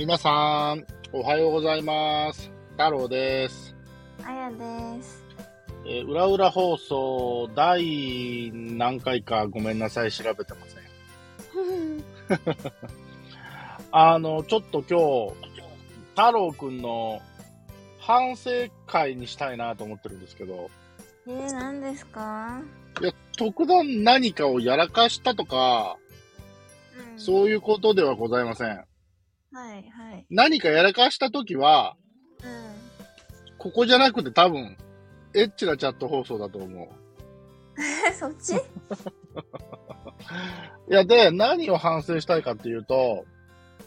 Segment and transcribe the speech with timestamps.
[0.00, 2.50] 皆さん、おはようございます。
[2.72, 3.76] 太郎です。
[4.24, 5.22] あやです。
[5.84, 12.02] えー、裏裏放送第何回かごめんなさい、調べてません。
[13.92, 15.50] あの、ちょっと今日、
[16.16, 17.20] 太郎くんの
[17.98, 18.50] 反省
[18.86, 20.70] 会にしたいなと思ってるんですけど、
[21.28, 22.62] えー、何ですか？
[23.02, 25.98] いや、特段何かをやらかしたとか、
[27.14, 28.82] うんそういうことではございません。
[29.52, 30.26] はいはい。
[30.30, 31.96] 何かやらかしたときは、
[32.42, 33.56] うん。
[33.58, 34.76] ここじゃなくて多分、
[35.34, 36.88] エッチなチャット放送だと思う。
[38.08, 38.54] え、 そっち？
[40.88, 43.24] いや、で、何を反省したいかっていうと、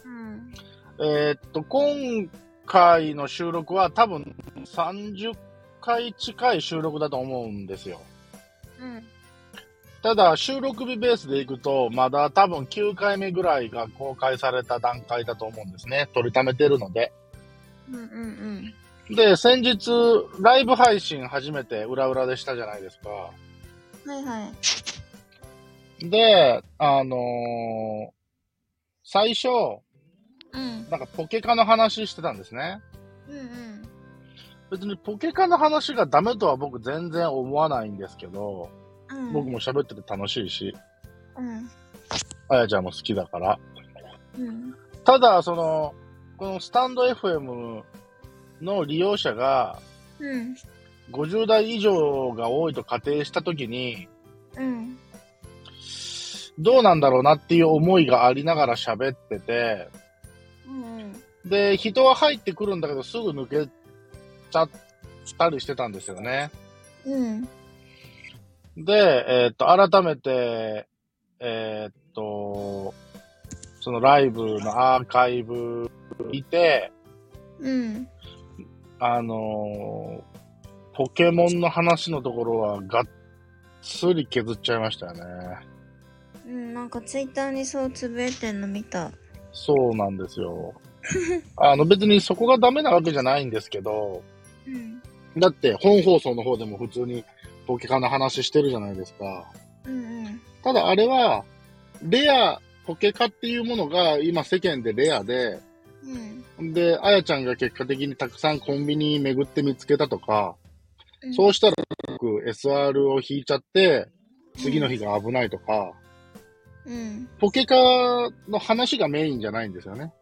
[0.04, 0.52] うん。
[1.00, 2.30] えーっと、今
[2.66, 4.34] 回の収録は多分
[4.64, 5.36] 30
[5.80, 8.00] 回近い収録だと思うんですよ。
[8.80, 9.06] うん。
[10.04, 16.10] ただ、収録日ベースでいくと、まだ多分9回目ぐらいが公開された段階だと思うんですね。
[16.12, 17.10] 取りためてるので。
[17.90, 18.74] うんうん
[19.16, 19.90] で、先日、
[20.40, 23.08] ライブ配信初めて裏裏でしたじゃないですか。
[24.04, 24.10] うん。
[24.10, 24.52] はいは
[26.02, 26.10] い。
[26.10, 28.10] で、あのー
[29.04, 29.48] 最初、
[30.52, 30.90] うん。
[30.90, 32.78] なんかポケカの話してたんですね。
[33.30, 33.88] うんうん。
[34.70, 38.83] 別にポケカの話がダメとは僕全然思わないんですけど、うん。
[39.34, 40.74] 僕も喋ってて楽しいし、
[41.36, 41.68] うん。
[42.48, 43.58] あやちゃんも好きだから。
[44.38, 44.74] うん。
[45.04, 45.94] ただ、その、
[46.38, 47.82] このスタンド FM
[48.62, 49.78] の利用者が
[50.20, 50.56] うん。
[51.10, 54.08] 50代以上が多いと仮定したときに、
[54.56, 54.98] うん。
[56.58, 59.88] どうなんだろうなっていう思いがありながら喋ってて、
[60.66, 61.50] うん。
[61.50, 63.70] で、人は入ってくるんだけどすぐ抜け
[64.50, 64.70] ちゃっ
[65.36, 66.50] たりしてたんですよね。
[67.04, 67.48] うん。
[68.76, 68.92] で、
[69.28, 70.86] えーっと、改めて、
[71.40, 72.94] えーっと、
[73.80, 75.90] そのライブのアーカイブ
[76.30, 76.92] 見て、
[77.60, 78.08] うん。
[78.98, 80.34] あのー
[80.94, 83.04] ポケモンの話のところはがっ
[83.82, 85.20] つり削っちゃいましたよね。
[86.46, 86.74] うん。
[86.74, 89.10] なんかツイッターにそうつぶやいてんの見た。
[89.52, 90.72] そうなんですよ。
[91.58, 94.22] あの別にそこがダメなわけじゃないんですけど、
[94.66, 95.02] うん。
[95.36, 97.24] だって本放送の方でも普通に
[97.66, 99.50] ポケカの話してるじゃないですか。
[99.86, 100.40] うんうん。
[100.62, 101.44] ただあれは、
[102.02, 105.60] レア、ポケカっていうものが今世間でレアで、
[106.58, 106.72] うん。
[106.72, 110.56] で、あやちゃんが結果的にたくさんコンビニ巡って見つけたとか、
[111.22, 111.34] うん。
[111.34, 111.74] そうしたら
[112.08, 114.08] 僕 SR を引いちゃって、
[114.58, 115.92] 次の日が危ないとか、
[116.86, 117.28] うん。
[117.40, 117.76] ポケカ
[118.48, 120.12] の話がメインじゃないんですよね。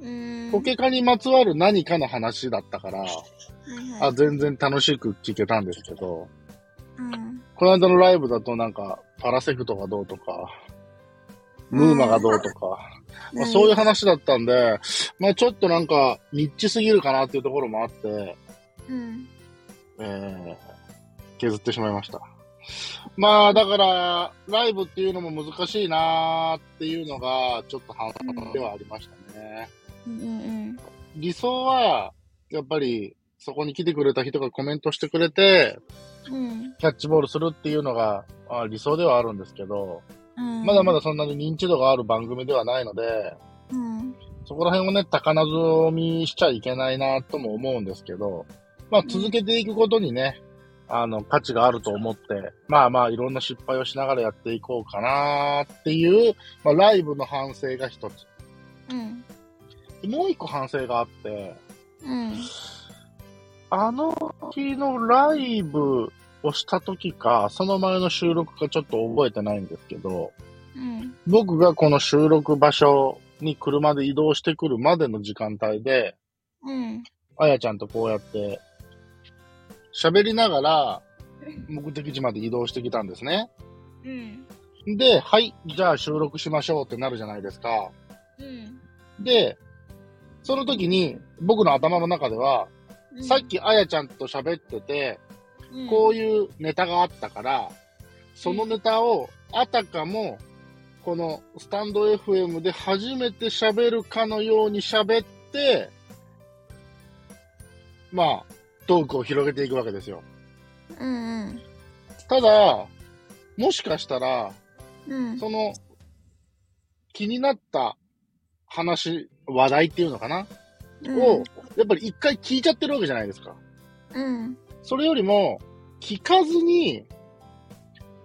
[0.00, 0.08] う
[0.48, 0.50] ん。
[0.50, 3.10] ポケカにまつわる何かの話だったから、はい
[4.00, 4.14] あ、はい。
[4.14, 6.28] 全然楽しく聞けたんですけど、
[6.98, 7.42] うん。
[7.54, 10.50] この間のライブだとなんか、パラセクトがどうとか、
[11.70, 12.78] ムーマがどうとか、
[13.34, 14.78] まあ、そういう話だったんで、
[15.18, 18.36] まあちょっとなんか、ニッチすぎるかなっていうところもあって、
[18.88, 19.28] うん。
[20.00, 22.20] えー、削ってしまいました。
[23.16, 29.68] まあだから、ライブっていうのも難しいなーっていうのが、ちょっと反応ではありましたね。
[30.06, 30.78] うんうん
[31.16, 32.12] 理想は、
[32.50, 35.78] やっぱり、そこに来てくれた人がコメントしてくれて、
[36.30, 36.74] うん。
[36.78, 40.02] キャッチボールするっていうのが、あ理想ではあるんですけど、
[40.36, 40.64] うん。
[40.64, 43.36] まだまだそんなに認知度がある番組ではないので、
[43.70, 44.14] うん。
[44.44, 48.46] そこら辺をね、高望みしちゃいけないなとも思うんですけど、
[48.90, 50.42] まあ続けていくことにね、
[50.88, 56.34] あの、価値があると思って、まあまあいろんな失敗をしながらやっていこうかなっていう、
[56.64, 58.26] まあライブの反省が一つ。
[58.90, 60.10] うん。
[60.10, 61.54] もう一個反省があって、
[62.04, 62.34] うん。
[63.70, 66.12] あの日のライブ
[66.42, 70.32] をした時か、その前の収録かちょっと覚えてないんですけど、
[70.76, 71.14] うん。
[71.26, 76.16] 僕がこの収録場所に車で移動してくるまでの時間帯で、
[76.64, 77.02] うん。
[77.36, 78.60] あやちゃんとこうやって、
[79.94, 81.02] 喋りながら、
[81.68, 83.50] 目的地まで移動してきたんですね。
[84.86, 84.96] うん。
[84.96, 87.90] で、はい、じゃあ収録しましょうってなるじゃないですか。
[88.38, 89.24] うん。
[89.24, 89.58] で、
[90.42, 92.68] その時に僕の頭の中では、
[93.22, 95.18] さっきあやちゃんと喋ってて、
[95.90, 97.70] こういうネタがあったから、
[98.34, 100.38] そのネタをあたかも、
[101.04, 105.90] このスタンド FM で初めて喋るかのように喋って、
[108.12, 108.54] まあ、
[108.86, 110.22] トークを広げていくわけですよ。
[110.98, 111.60] うんうん。
[112.28, 112.86] ただ、
[113.56, 114.52] もしかしたら、
[115.06, 115.38] うん。
[115.38, 115.74] その、
[117.12, 117.96] 気になった
[118.66, 120.46] 話、話題っていうのかな、
[121.06, 121.42] を、
[121.76, 123.54] やっぱり一回聞いちゃってるわけじゃないですか。
[124.14, 124.56] うん。
[124.82, 125.60] それよりも、
[126.00, 127.04] 聞かずに、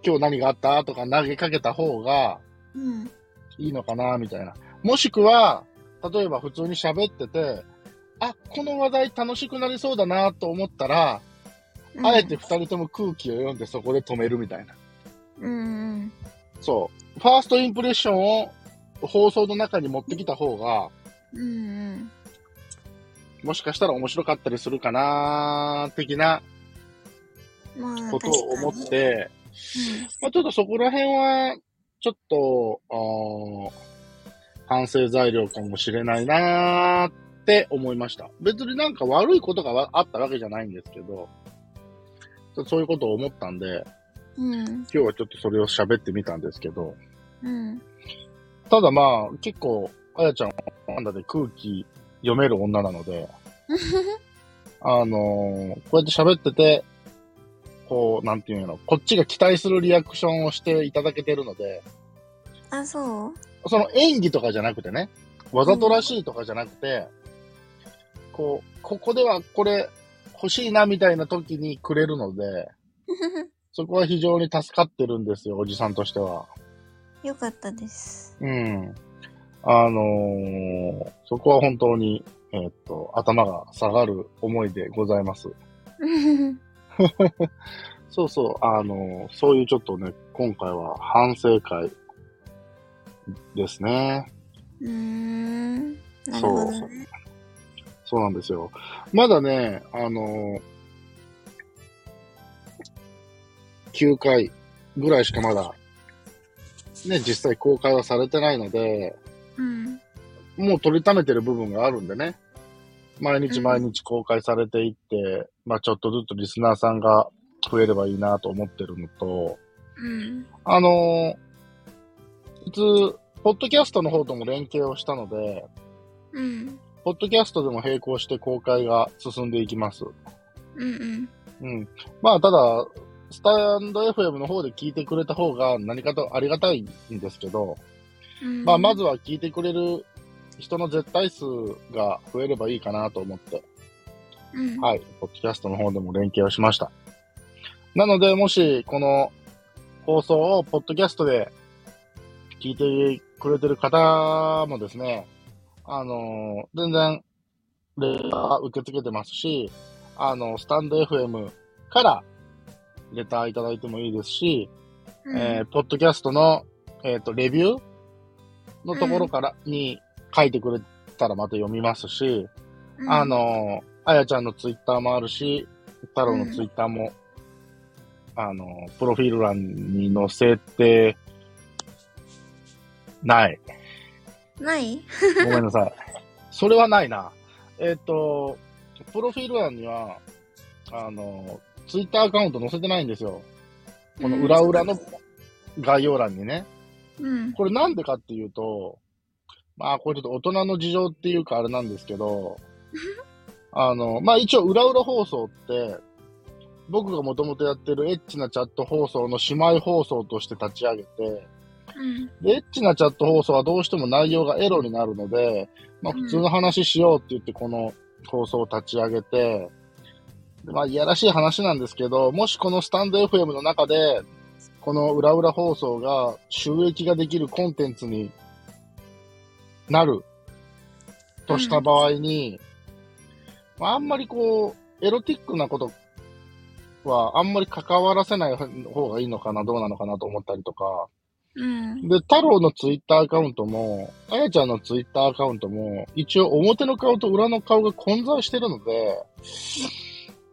[0.05, 2.39] 今日何があったとか投げかけた方が
[2.75, 3.09] うん。
[3.57, 4.53] いいのかなみたいな。
[4.83, 5.63] もしくは、
[6.11, 7.63] 例えば普通に喋ってて、
[8.19, 11.21] あ、この話題楽しくなりそうだなと思ったら、
[11.95, 14.73] うんあえて二人とも空気を読んでそこで止めるみたいな。
[15.41, 16.11] うんうん。
[16.59, 17.19] そう。
[17.19, 18.51] ファーストインプレッションを
[19.01, 20.89] 放送の中に持ってきた方が、
[21.33, 21.43] うんう
[21.97, 22.11] ん。
[23.43, 26.41] もしかしたら面白かったりするかな的な
[27.77, 29.29] まあ、ことを思って、
[30.21, 31.55] まあ、ちょっとそこら辺は、
[31.99, 33.73] ちょっと、
[34.67, 37.11] 反省材料かもしれないなーっ
[37.45, 38.29] て思いました。
[38.41, 41.29] 別になんか悪いことがわあったわけじゃないんですけど、
[42.67, 43.83] そういうことを思ったんで、
[44.37, 44.57] に。
[44.57, 44.65] うん。
[44.65, 46.95] 今日はちょっとそれを喋ってみたんですけど、
[47.43, 47.81] うん。
[48.69, 50.55] ただまあ、結構、あやちゃんは
[50.87, 51.85] なんだで空気
[52.23, 53.29] 読める女なので、
[54.81, 56.83] あのーこうやって喋ってて、
[57.87, 61.83] こう、なんていうの、こっちが期待するリアクションをしていただけてるので、
[62.69, 63.69] あ、そう？
[63.69, 65.09] その演技とかじゃなくてね、
[65.51, 67.07] わざとらしいとかじゃなくて、
[68.31, 69.89] こう、ここではこれ
[70.33, 72.69] 欲しいなみたいな時にくれるので、
[73.73, 76.47] そこは非常に助かってるんですよ、おじさんとしては。
[77.23, 78.35] よかったです。
[78.41, 78.95] うん。
[79.63, 85.49] あのーそこは本当に、えーっと、頭が下がる思いでございます。
[88.09, 91.89] そうそう、あのーそういうちょっとね、今回は反省会
[93.55, 94.31] ですね。
[94.81, 95.93] うーん。
[95.93, 95.97] な
[96.41, 97.07] るほどね。
[98.05, 98.69] そうなんですよ。
[99.13, 100.61] まだね、あのー
[103.93, 104.51] 9回
[104.97, 105.73] ぐらいしかまだ、
[107.07, 109.15] ね、実際公開はされてないので、
[109.57, 109.99] うん。
[110.57, 112.35] もう取りためてる部分があるんでね。
[113.19, 117.29] 毎日毎日公開されていって、まあちょっとずつリスナーさんが
[117.69, 119.57] 増えればいいなと思ってるのと、
[119.97, 120.45] うん。
[120.65, 121.53] あのー
[122.65, 125.65] 普通、ポッドキャストの方とも連携をしたので、
[126.31, 126.79] うん。
[127.03, 130.05] ポッドキャストでも並行して公開が進んでいきます。
[130.75, 131.29] うん。
[131.61, 131.87] うん。
[132.21, 132.85] まあ、ただ、
[133.31, 137.77] スタンド FM の方で聞いてくれた方が何かとありがたいんですけど、
[138.43, 138.65] うん。
[138.65, 140.05] まあ、まずは聞いてくれる
[140.59, 141.45] 人の絶対数
[141.93, 143.63] が増えればいいかなと思って、
[144.53, 144.79] うん。
[144.79, 146.91] はい、ポッドキャストの方でも連携をしました。
[147.95, 149.31] なので、もし、この
[150.05, 151.51] 放送をポッドキャストで
[152.59, 152.75] 聞い
[153.17, 155.27] てくれてる方もですね、
[155.85, 157.23] あのー全然、
[157.97, 159.71] レター受け付けてますし、
[160.17, 161.51] あの、スタンド FM
[161.89, 162.23] から
[163.13, 164.69] レターいただいてもいいですし、
[165.25, 166.63] うんえー、ポッドキャストの、
[167.03, 167.92] えっ、と、レビュー
[168.85, 170.01] のところから、に
[170.35, 170.81] 書いてくれ
[171.17, 172.47] たらまた読みますし、
[172.97, 175.67] うんあ、の、あやちゃんのツイッターもあるし、
[176.01, 177.11] 太郎のツイッターも、
[178.35, 181.17] あの、プロフィール欄に載せて、
[183.23, 183.59] ない。
[184.59, 185.01] ない？
[185.45, 185.93] ごめんなさい。
[186.51, 187.31] それはないな。
[187.79, 188.57] えっ、と、
[189.11, 190.17] プロフィール欄には、
[190.91, 193.41] あの、ツイッターアカウント載せてないんですよ。
[194.21, 194.99] この裏裏の
[195.79, 196.65] 概要欄にね。
[197.19, 197.53] うん。
[197.53, 198.99] これなんでかっていうと、
[199.77, 202.57] まあ、これちょっと大人の事情っていうかあれなんですけど、
[203.71, 205.97] あの、まあ一応裏裏放送って、
[206.89, 211.47] 僕がもともとやってるエッチなチャット放送の姉妹放送として立ち上げて、
[211.95, 212.27] うん。
[212.41, 215.69] でエッチなチャット放送はどうしても内容がエロになるので、
[216.01, 217.93] まあ普通の話しようって言ってこの
[218.27, 219.69] 放送を立ち上げて、
[220.65, 224.21] でまあいやらしい話なんですけど、もしこのスタンド FM の中で、
[224.83, 228.31] この裏裏放送が収益ができるコンテンツに
[229.89, 230.25] なる
[231.47, 232.59] とした場合に、
[233.79, 235.91] まああんまりこう、エロティックなこと
[237.05, 241.07] はあんまり関わらせない方がいいのかな、どうなのかなと思ったりとか、
[241.55, 242.07] うん。
[242.07, 249.23] で、太郎のツイッターアカウントも、あやちゃんのツイッターアカウントも、一応表の顔と裏の顔が混在してるので、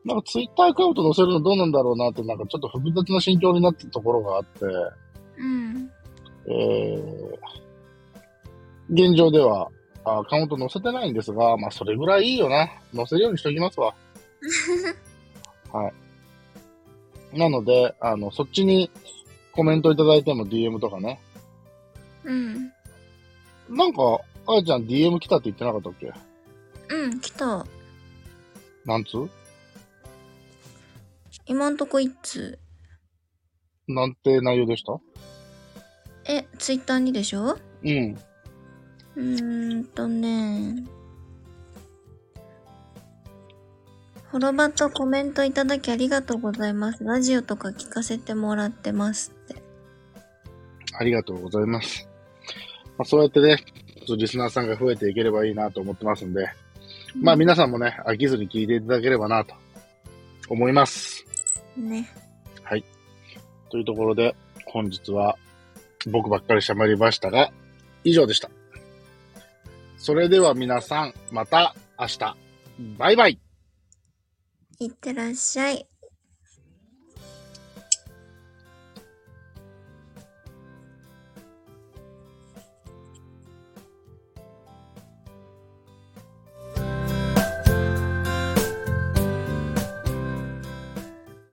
[0.04, 4.64] なんかツイッターアカウント載せるのどうなんだろうなって、なんかちょっと複雑な心境になってるところがあって、
[5.36, 5.90] うん。
[6.46, 9.68] えー、現状では
[10.04, 12.70] アカウント載せてないんですが、まあそれぐらいいいよな。
[12.94, 13.94] 載せるようにしときますわ。
[15.72, 15.92] は
[17.34, 17.38] い。
[17.38, 18.90] なので、あの、そっちに
[19.52, 21.20] コメントいただいても DM とかね。
[22.24, 22.72] うん。
[23.68, 26.12] なんか、あやちゃん DM 来たって言ってなかったっけ？
[26.88, 27.64] うん、来た。
[28.84, 29.30] なんつう？
[31.50, 32.60] 今んとこ一通。
[33.88, 35.00] なんて内容でした？
[36.32, 37.58] え、ツイッターにでしょ？
[37.82, 38.16] うん。
[39.16, 40.84] うーんとね。
[44.30, 47.02] フォロバとコメントいただきありがとうございます。
[47.02, 49.60] ラジオとか聞かせてもらってますって。
[50.96, 52.08] ありがとうございます。
[52.96, 53.56] まあ、そうやってね、
[53.98, 56.48] 普つリスナーさんが増えていければいいなと思ってますんで、
[57.20, 59.52] まあ皆さんもね、飽きずに聞いていただければなと
[60.48, 61.09] 思います。
[61.76, 62.08] ね。
[62.62, 62.84] はい。
[63.70, 64.34] というところで、
[64.66, 65.36] 本日は
[66.06, 67.52] 僕ばっかりしゃべりましたが、
[68.04, 68.50] 以上でした。
[69.98, 72.36] それでは皆さん、また明日。
[72.98, 73.38] バイバイ。
[74.78, 75.89] いってらっしゃい。